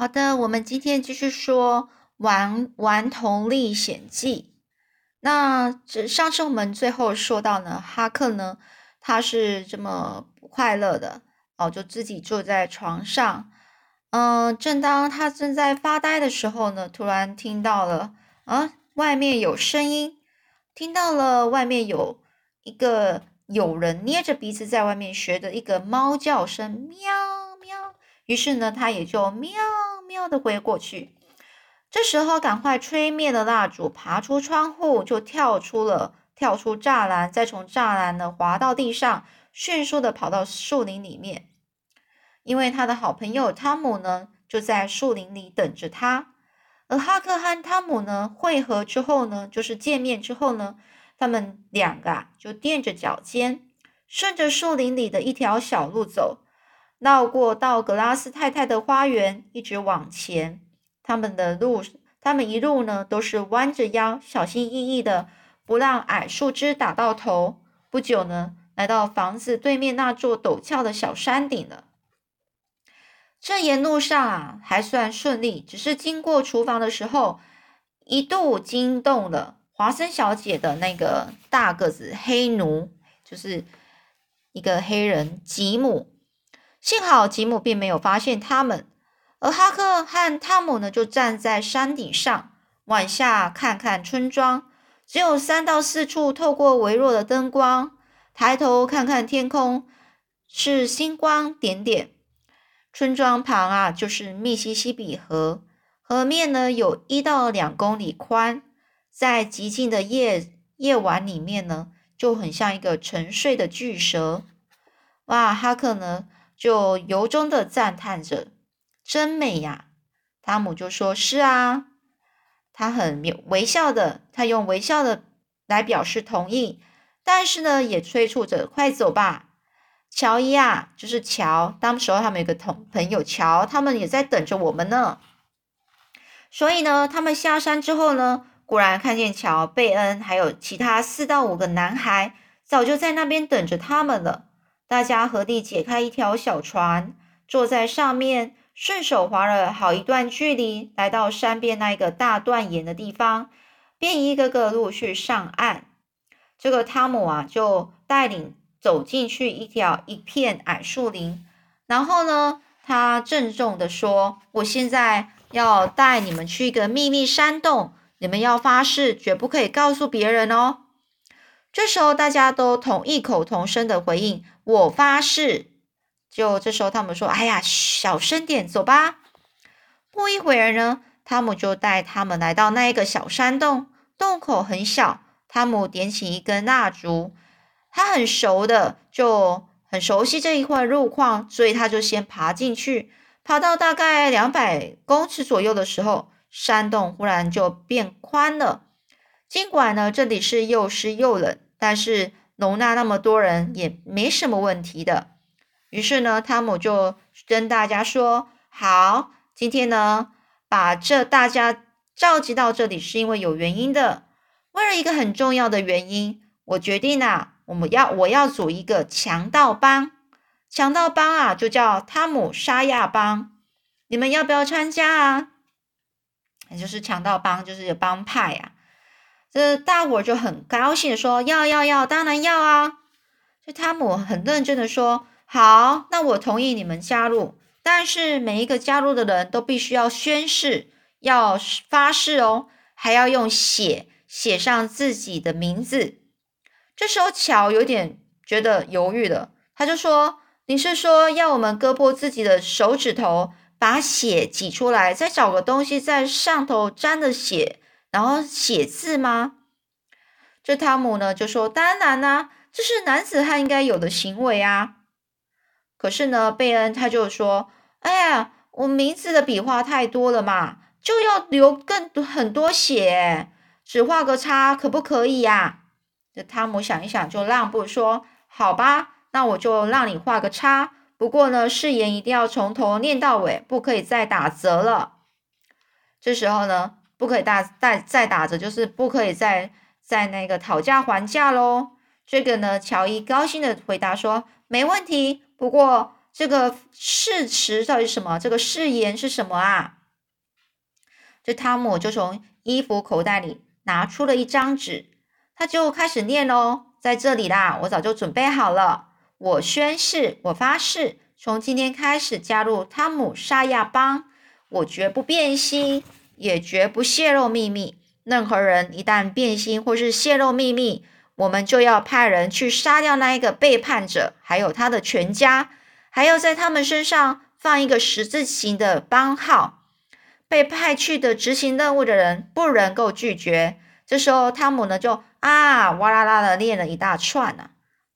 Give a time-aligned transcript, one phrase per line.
[0.00, 1.88] 好的，我们今天继续说
[2.18, 4.52] 《顽顽童历险记》。
[5.18, 8.58] 那这上次我们最后说到呢，哈克呢，
[9.00, 11.22] 他是这么不快乐的
[11.56, 13.50] 哦，就自己坐在床上。
[14.10, 20.18] 嗯，正当他正在发呆的时候呢，突然听到了啊，外面有声音，
[20.76, 22.20] 听到了外面有
[22.62, 27.94] 一个有人捏着鼻子在外面学的一个猫叫声，喵喵。
[28.26, 29.50] 于是呢，他也就喵
[30.08, 31.14] 喵的回过去。
[31.90, 41.48] 这时候，赶快吹灭了蜡烛，爬出窗户，就跳出了跳出栅栏，再从栅栏呢滑到地上，迅速的跑到树林里面。
[42.42, 46.32] 因为他的好朋友汤姆呢，就在树林里等着他。
[46.88, 50.76] 而哈克和汤姆呢会合之后呢，就是见面之后呢，
[51.18, 53.68] 他们两个啊就垫着脚尖，
[54.06, 56.38] 顺着树林里的一条小路走。
[56.98, 60.60] 绕过到格拉斯太太的花园，一直往前。
[61.02, 61.82] 他们的路，
[62.20, 65.28] 他们一路呢都是弯着腰，小心翼翼的，
[65.64, 67.62] 不让矮树枝打到头。
[67.88, 71.84] 不久呢，来到房子对面那座陡峭的小山顶了。
[73.40, 77.38] 这沿路上啊还算顺利，只是经过厨房的时候，
[78.04, 82.90] 一度惊动了华生小姐的那个大个子黑奴，
[83.24, 83.64] 就是
[84.52, 86.12] 一个黑人吉姆。
[86.88, 88.86] 幸好吉姆并没有发现他们，
[89.40, 92.52] 而哈克和汤姆呢，就站在山顶上
[92.86, 94.70] 往下看看村庄。
[95.06, 97.90] 只有三到四处透过微弱的灯光，
[98.32, 99.86] 抬头看看天空，
[100.48, 102.12] 是星光点点。
[102.94, 105.62] 村庄旁啊，就是密西西比河，
[106.00, 108.62] 河面呢有一到两公里宽，
[109.12, 114.44] 在寂静的夜夜晚里面呢，就很像一个沉睡的巨蛇。
[115.26, 116.24] 哇，哈克呢？
[116.58, 118.48] 就由衷的赞叹着
[119.06, 119.84] ：“真美呀！”
[120.42, 121.84] 汤姆就说：“是啊。”
[122.74, 125.24] 他很微笑的，他用微笑的
[125.66, 126.80] 来表示同意，
[127.24, 129.50] 但是呢，也催促着：“快走吧，
[130.10, 131.76] 乔伊啊，就是乔。
[131.80, 135.20] 当时候他们有个同朋友乔，他们也在等着我们呢。
[136.50, 142.34] 所以呢，他们下山之后呢，果然看见乔、贝恩还有其他四到五个男孩，
[142.64, 144.47] 早就在那边等着他们了。
[144.88, 147.12] 大家合力解开一条小船，
[147.46, 153.50] 坐在上面，顺手划了好一段距离，来到山边那一个大断岩的地方，
[153.98, 155.84] 便一个个陆续上岸。
[156.58, 161.44] 这个汤姆啊，就带领走进去一条一片矮树林，
[161.86, 170.78] 然后呢，他郑重的说：“我现在要带你们去一个秘密山洞，你们要发誓，绝不可以告诉别人哦。”
[171.72, 175.72] 这时候，大家都同异口同声的回应：“我发誓。”
[176.30, 179.18] 就这时候，他们说：“哎呀，小声点，走吧。”
[180.10, 183.86] 不一会儿呢，汤姆就带他们来到那一个小山洞，
[184.16, 185.20] 洞口很小。
[185.46, 187.32] 汤姆点起一根蜡烛，
[187.90, 193.10] 他很熟的，就很熟悉这一块路况，所以他就先爬进去。
[193.44, 198.87] 爬到大概两百公尺左右的时候，山洞忽然就变宽了。
[199.48, 201.58] 尽管呢，这里是又湿又冷。
[201.80, 205.28] 但是容纳那么多人也没什么问题的。
[205.90, 207.14] 于是呢，汤姆就
[207.46, 210.32] 跟大家说：“好，今天呢，
[210.68, 211.84] 把这大家
[212.16, 214.24] 召集到这里是因为有原因的。
[214.72, 220.10] 为了一个很重要的原因，我决定啊，我们要我要组一个强盗帮。
[220.68, 223.52] 强盗帮啊，就叫汤姆沙亚帮。
[224.08, 225.48] 你们要不要参加啊？
[226.70, 228.72] 也就是强盗帮，就是帮派呀。”
[229.50, 232.98] 这大伙就很高兴的说：“要要要，当然要啊！”
[233.64, 246.18] 这汤姆很认真的说：“好，那我同意你们加入，但是每一个加入的人都必须要宣誓，要发誓哦，还要用血写上自己的名字。”
[246.94, 257.78] 这时候乔有点觉得犹豫了，他就说：“你是说要我们割破自己的手指头，把血挤出来，再找个东西在上头沾着血？”
[258.18, 259.52] 然后写字吗？
[260.64, 264.96] 这汤姆呢就说：“当然啦，这是男子汉应该有的行为啊。”
[265.96, 267.70] 可是呢，贝恩他就说
[268.02, 273.52] ：“哎呀，我名字的笔画太多了嘛，就要留更多很多血，
[273.84, 275.84] 只画个叉可不可以呀？”
[276.34, 280.90] 这汤姆想一想，就让步说：“好吧，那我就让你画个叉。
[281.16, 285.18] 不过呢，誓言一定要从头念到尾，不可以再打折了。”
[286.20, 286.97] 这时候呢。
[287.18, 289.70] 不可以打再再打折，就是不可以再
[290.00, 291.88] 再那个讨价还价喽。
[292.24, 298.38] 这个呢，乔伊高兴的回答说：“没问题，不过这个誓词到底什么？
[298.38, 299.98] 这个誓言是什么啊？
[301.42, 305.06] 这汤姆就从衣服口袋里拿出了一张纸，
[305.54, 306.86] 他就开始念喽。
[307.00, 309.08] 在这里啦，我早就准备好了。
[309.38, 314.24] 我宣誓，我发誓，从今天开始加入汤姆沙亚帮，
[314.68, 316.02] 我绝不变心，
[316.38, 317.96] 也绝不泄露秘密。
[318.24, 321.04] 任何人一旦变心或是泄露秘密，
[321.36, 325.70] 我们就要派人去杀掉那一个背叛者，还有他的全家，
[326.10, 329.82] 还要在他们身上放一个十字形的帮号。
[330.46, 333.76] 被派去的执行任务的人不能够拒绝。
[334.06, 337.70] 这时候，汤姆呢就啊哇啦啦的念了一大串呢。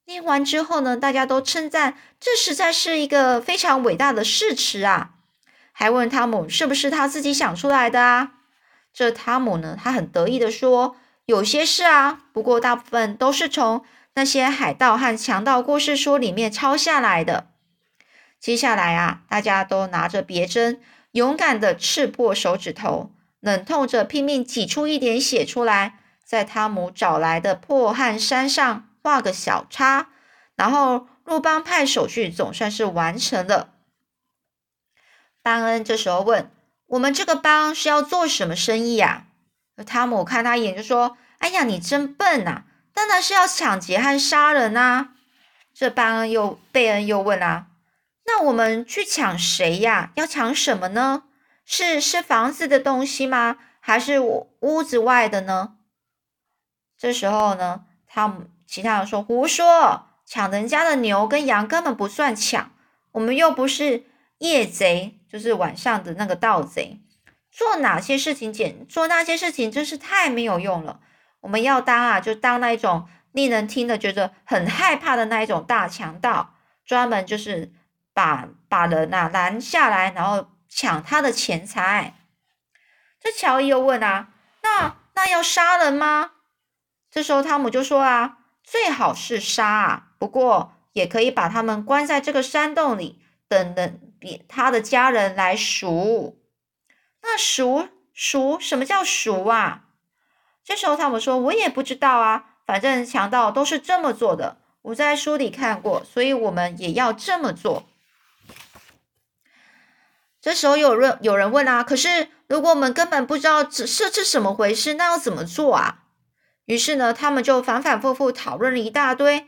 [0.06, 5.10] 念完之后呢，大家都称赞这实在是一个非常伟大的誓词啊，
[5.72, 8.32] 还问汤姆是不是他自己想出来的啊？
[8.92, 10.96] 这汤姆呢，他很得意的说
[11.26, 13.82] ：“有些是啊，不过大部分都是从
[14.14, 17.48] 那些海盗和强盗故事书里面抄下来的。”
[18.38, 20.80] 接下来啊，大家都拿着别针，
[21.12, 30.08] 勇敢的刺破手指头，冷痛着拼命挤出一点血出来，在汤姆找来的破汗衫上画个小叉，
[30.54, 33.71] 然后入帮派手续总算是完成了。
[35.42, 36.50] 班恩这时候问。
[36.86, 39.24] 我们这个帮是要做什么生意呀？
[39.86, 42.64] 汤姆看他一眼就说：“哎呀，你真笨呐！
[42.92, 45.14] 当然是要抢劫和杀人啊！”
[45.72, 47.68] 这班恩又贝恩又问啊
[48.26, 50.10] ：“那我们去抢谁呀？
[50.16, 51.22] 要抢什么呢？
[51.64, 53.56] 是是房子的东西吗？
[53.80, 55.76] 还是屋子外的呢？”
[56.98, 60.08] 这时候呢，汤姆其他人说：“胡说！
[60.26, 62.70] 抢人家的牛跟羊根本不算抢，
[63.12, 64.04] 我们又不是
[64.40, 67.00] 夜贼。”就是晚上的那个盗贼，
[67.50, 71.00] 做哪些事情简做那些事情真是太没有用了。
[71.40, 77.72] 我们要当啊，就当那一种令人听了觉得很害怕的那一种大强盗，专门就是
[78.12, 82.14] 把把人啊拦下来，然后抢他的钱财。
[83.18, 84.28] 这乔伊又问啊，
[84.62, 86.32] 那那要杀人吗？
[87.10, 94.44] 这时候汤姆就说啊，最好是杀啊，不过也可以把他们关在这个山洞里，等等等。
[94.48, 96.38] 他的家人来赎，
[97.22, 99.84] 那赎赎什么叫赎啊？
[100.64, 107.88] 这时候汤姆说：“我也不知道啊，反正强盗都是这么做的，我在书里看过，所以我们也要这么做。”
[110.40, 116.04] 这时候有人有人问啊，可是如果我们根本不知道这是这什么回事，那要怎么做啊？
[116.64, 119.46] 于是呢，他们就反反复复讨论了一大堆。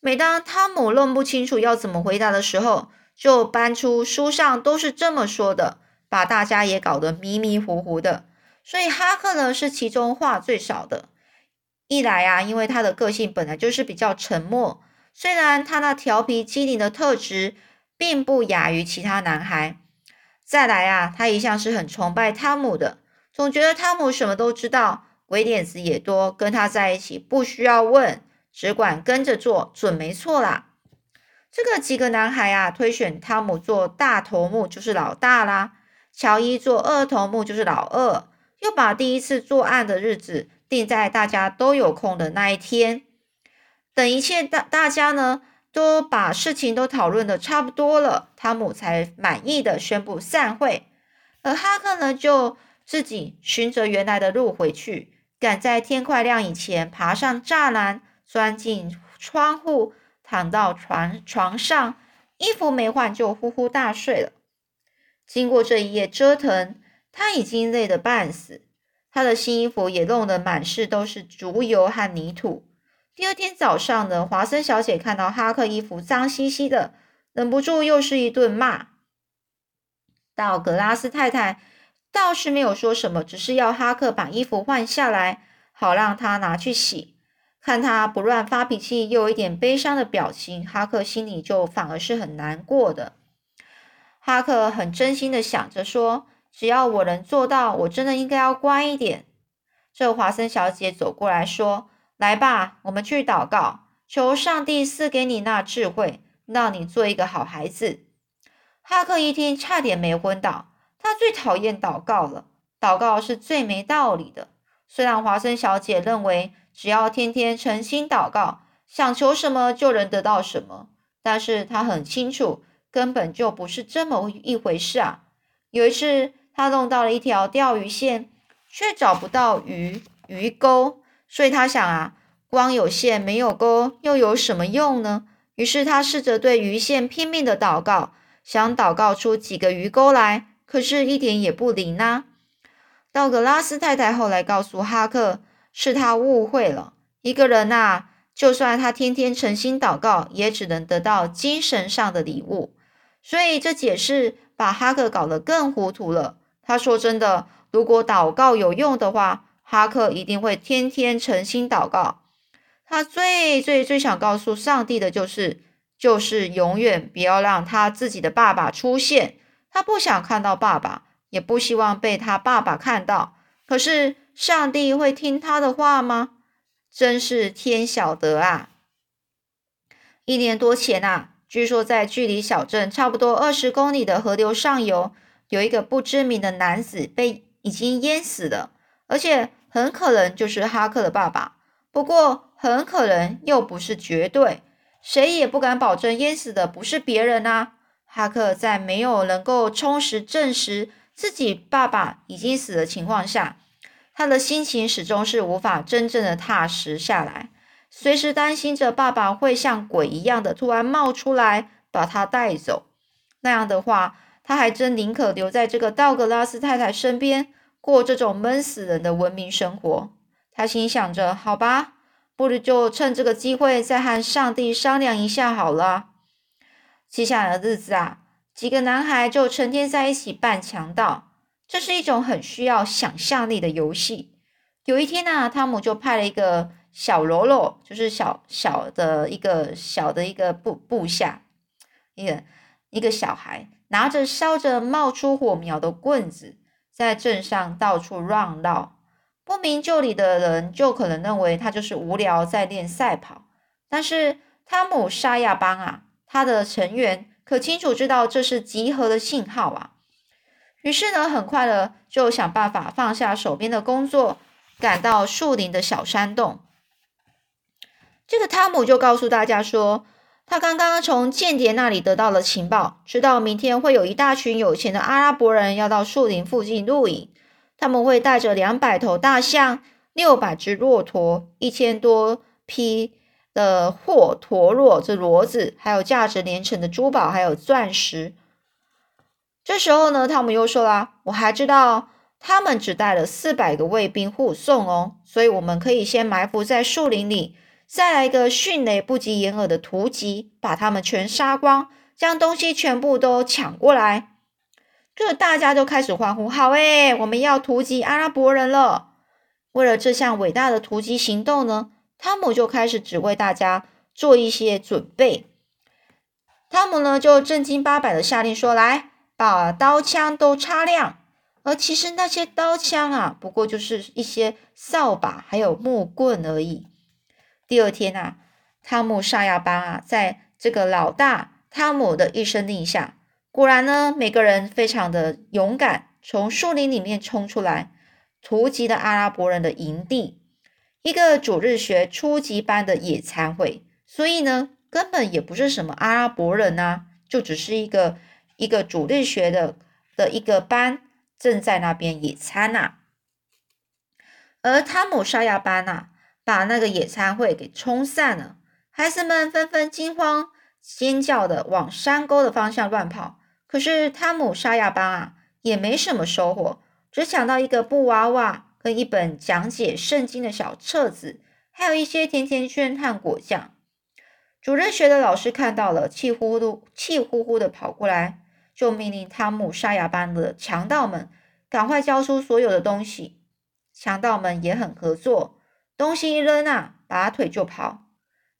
[0.00, 5.78] 每当汤姆弄不清楚要怎么回答的时候，就搬出书上都是这么说的，
[6.08, 8.26] 把大家也搞得迷迷糊糊的。
[8.62, 11.08] 所以哈克呢是其中话最少的。
[11.88, 14.82] 一来啊，因为他的个性本来就是比较沉默，
[15.14, 17.54] 虽然他那调皮机灵的特质
[17.96, 19.78] 并不亚于其他男孩。
[20.44, 22.98] 再来啊，他一向是很崇拜汤姆的，
[23.32, 28.20] 总觉得汤姆什么都知道，鬼点子也多，跟他在一起不需要问，
[28.52, 30.65] 只管跟着做，准没错啦。
[31.56, 35.72] 这个几个男孩啊，推选汤姆做大头目就是老大啦，
[36.12, 38.28] 乔伊做二头目就是老二，
[38.60, 43.04] 又把第一次作案的日子定在大家都有空的那一天。
[43.94, 45.40] 等一切大大家呢
[45.72, 50.86] 都把事情都讨论的差不多了，汤姆才满意的宣布散会。
[51.40, 59.94] 而哈克呢，就自己循着原来的路回去，赶在天快亮以前爬上栅栏，钻进窗户。
[60.28, 61.94] 躺到床床上，
[62.38, 64.32] 衣服没换就呼呼大睡了。
[65.24, 66.74] 经过这一夜折腾，
[67.12, 68.62] 他已经累得半死。
[69.12, 72.66] 他的新衣服也弄得满是都是竹油和泥土。
[73.14, 76.92] 第二天早上呢，华森小姐看到哈克衣服脏兮兮的，
[77.32, 78.88] 忍不住又是一顿骂。
[80.34, 81.60] 道格拉斯太太
[82.12, 87.15] 倒是没有说什么，只是要哈克把衣服换下来，好让他拿去洗。
[87.66, 93.14] 看他不乱发脾气，又有一点悲伤的表情，哈克心里就反而是很难过的。
[94.20, 99.24] 哈克很真心的想着说：“只要我能做到，我真的应该要乖一点。”
[99.92, 108.04] 这华森小姐走过来说：“来吧，我们去祷告，求上帝赐给你那智慧，让你做一个好孩子。”
[108.80, 110.68] 哈克一听，差点没昏倒。
[111.00, 112.44] 他最讨厌祷告了，
[112.80, 114.46] 祷告是最没道理的。
[114.86, 116.52] 虽然华森小姐认为。
[116.76, 120.88] 只要天天诚心祷告，想求什么就能得到什么。
[121.22, 125.22] 但是他很清楚，根本就不是这么一回事啊！
[125.70, 128.30] 有一次，他弄到了一条钓鱼线，
[128.68, 132.14] 却找不到鱼鱼钩，所以他想啊，
[132.48, 135.26] 光有线没有钩又有什么用呢？
[135.54, 138.12] 于是他试着对鱼线拼命的祷告，
[138.44, 142.24] 想祷告出几个鱼钩来，可是一点也不灵啊。
[143.10, 145.40] 道格拉斯太太后来告诉哈克，
[145.78, 146.94] 是他误会了。
[147.20, 148.04] 一个人呐，
[148.34, 152.74] 就算他天天诚心祷告，也只能得到精神上的礼物。
[153.22, 156.38] 所以这解释把哈克搞得更糊涂了。
[156.62, 162.22] 他说：“真的，如果祷告有用的话，哈克一定会天天诚心祷告。”
[162.88, 165.60] 他最最最想告诉上帝的就是，
[165.98, 169.36] 就是永远不要让他自己的爸爸出现。
[169.70, 173.36] 他不想看到爸爸，也不希望被他爸爸看到。
[173.66, 176.32] 可是上帝会听他的话吗？
[176.92, 178.68] 真是天晓得啊！
[180.26, 185.12] 一年多前啊，据说在距离小镇差不多二十公里的河流上游，
[185.48, 188.72] 有一个不知名的男子被已经淹死了，
[189.06, 191.56] 而且很可能就是哈克的爸爸。
[191.90, 194.60] 不过，很可能又不是绝对，
[195.00, 197.72] 谁也不敢保证淹死的不是别人啊！
[198.04, 203.56] 哈克在没有能够充实证实自己爸爸已经死的情况下，
[204.16, 207.50] 他的心情始终是无法真正的踏实下来，
[207.90, 212.86] 随时担心着爸爸会像鬼一样的突然冒出来把他带走。
[213.42, 217.48] 那样的话，他还真宁可留在这个道格拉斯太太身边，
[217.82, 220.10] 过这种闷死人的文明生活。
[220.50, 221.92] 他心想着：好吧。
[222.34, 226.08] 不如就趁这个机会再和上帝商量一下好了。
[227.08, 228.18] 接下来的日子啊，
[228.54, 231.25] 几个男孩就成天在一起扮强盗，
[231.68, 234.32] 这是一种很需要想象力的游戏。
[234.84, 241.42] 有一天呢，汤姆就派了一个小喽啰，就是小小的一个小的一个部部下，
[242.14, 242.44] 一个
[242.90, 246.56] 一个小孩，拿着烧着冒出火苗的棍子，
[246.92, 248.96] 在镇上到处乱绕。
[249.44, 253.46] 不明就里的人就可能认为他就是无聊在练赛跑，
[253.88, 259.94] 但是汤姆沙亚邦啊，他的成员可清楚知道这是集合的信号啊。
[260.82, 264.38] 于是呢，很快的就想办法放下手边的工作，
[264.78, 266.60] 赶到树林的小山洞。
[268.26, 270.04] 这个汤姆就告诉大家说，
[270.46, 277.30] 他刚刚从间谍那里得到了情报，知道明天会有一大群有钱的阿拉伯人要到树林附近露营。
[277.78, 283.12] 他们会带着两百头大象、六百只骆驼、一千多匹
[283.52, 288.34] 的货驼骡，这骡子还有价值连城的珠宝，还有钻石。
[289.66, 304.28] 这时候呢，汤姆又说啦：“我还知道他们只带了四百个卫兵护送哦，所以我们可以先埋伏在树林里，再来一个迅雷不及掩耳的突击，把他们全杀光，将东西全部都抢过来。”
[305.16, 309.14] 这大家就开始欢呼：“好诶，我们要突击阿拉伯人了！”
[309.74, 315.50] 为了这项伟大的突击行动呢，汤姆就开始指挥大家做一些准备。
[316.70, 321.18] 汤姆呢就正经八百的下令说：“来，把刀枪都擦亮。”
[321.62, 326.86] 而其实那些刀枪啊，不过就是一些扫把还有木棍而已。
[327.66, 328.36] 第二天啊，
[328.84, 333.16] 汤姆沙亚班啊，在这个老大汤姆的一声令下。
[333.50, 337.90] 果然呢，每个人非常的勇敢，从树林里面冲出来，
[338.40, 340.40] 突击的阿拉伯人的营地，
[341.02, 348.18] 一个主日学初级班的野餐会，所以呢，根本也不是什么阿拉伯人呐，就只是一个
[348.56, 349.76] 一个主日学的
[350.16, 351.02] 的一个班
[351.38, 352.94] 正在那边野餐呐。
[354.62, 356.08] 而汤姆沙亚班呐，
[356.42, 358.56] 把那个野餐会给冲散了，
[358.90, 360.48] 孩子们纷纷惊慌
[360.80, 363.38] 尖叫的往山沟的方向乱跑。
[363.66, 366.80] 可是汤姆沙亚班啊，也没什么收获，
[367.12, 373.74] 只抢到一个布娃娃跟一本讲解圣经的小册子，还有一些甜甜圈和果酱。
[374.60, 378.40] 主任学的老师看到了，气呼呼、气呼呼的跑过来，
[378.76, 381.30] 就命令汤姆沙亚班的强盗们
[381.68, 383.40] 赶快交出所有的东西。
[383.92, 385.58] 强盗们也很合作，
[385.96, 388.02] 东西一扔啊，拔腿就跑。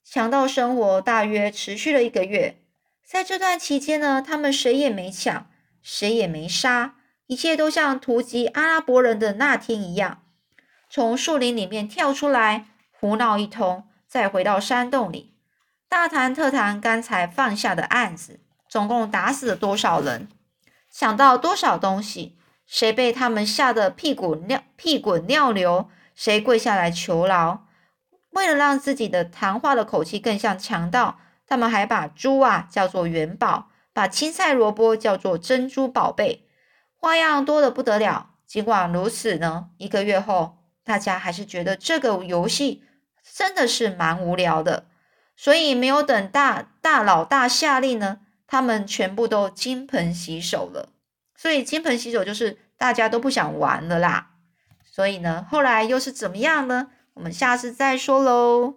[0.03, 2.57] 强盗生活大约持续了一个月。
[3.05, 5.47] 在这段期间呢，他们谁也没抢，
[5.81, 6.95] 谁也没杀，
[7.27, 10.23] 一切都像突击阿拉伯人的那天一样，
[10.89, 15.35] 从树林里面跳出来胡闹一通，再回到山洞里，
[15.87, 20.27] 大谈特谈刚才放下的案子，总共打死了多少人，
[20.91, 27.65] 抢到多少东西，谁被他们吓得屁滚尿屁滚尿流，谁跪下来求饶，
[28.31, 31.19] 为了让自己的谈话的口气更像强盗。
[31.49, 36.45] 他们还把猪啊叫做元宝，把青菜萝卜叫做珍珠宝贝，
[36.93, 38.31] 花样多得不得了。
[38.45, 42.83] 尽管如此呢，一个月后，大家还是觉得这个游戏
[43.33, 44.87] 真的是蛮无聊的。
[45.37, 50.89] 所以没有等大大老大下令呢，他们全部都金盆洗手了。
[51.35, 54.31] 所以金盆洗手就是大家都不想玩了啦。
[54.83, 56.89] 所以呢，后来又是怎么样呢？
[57.13, 58.75] 我们下次再说喽。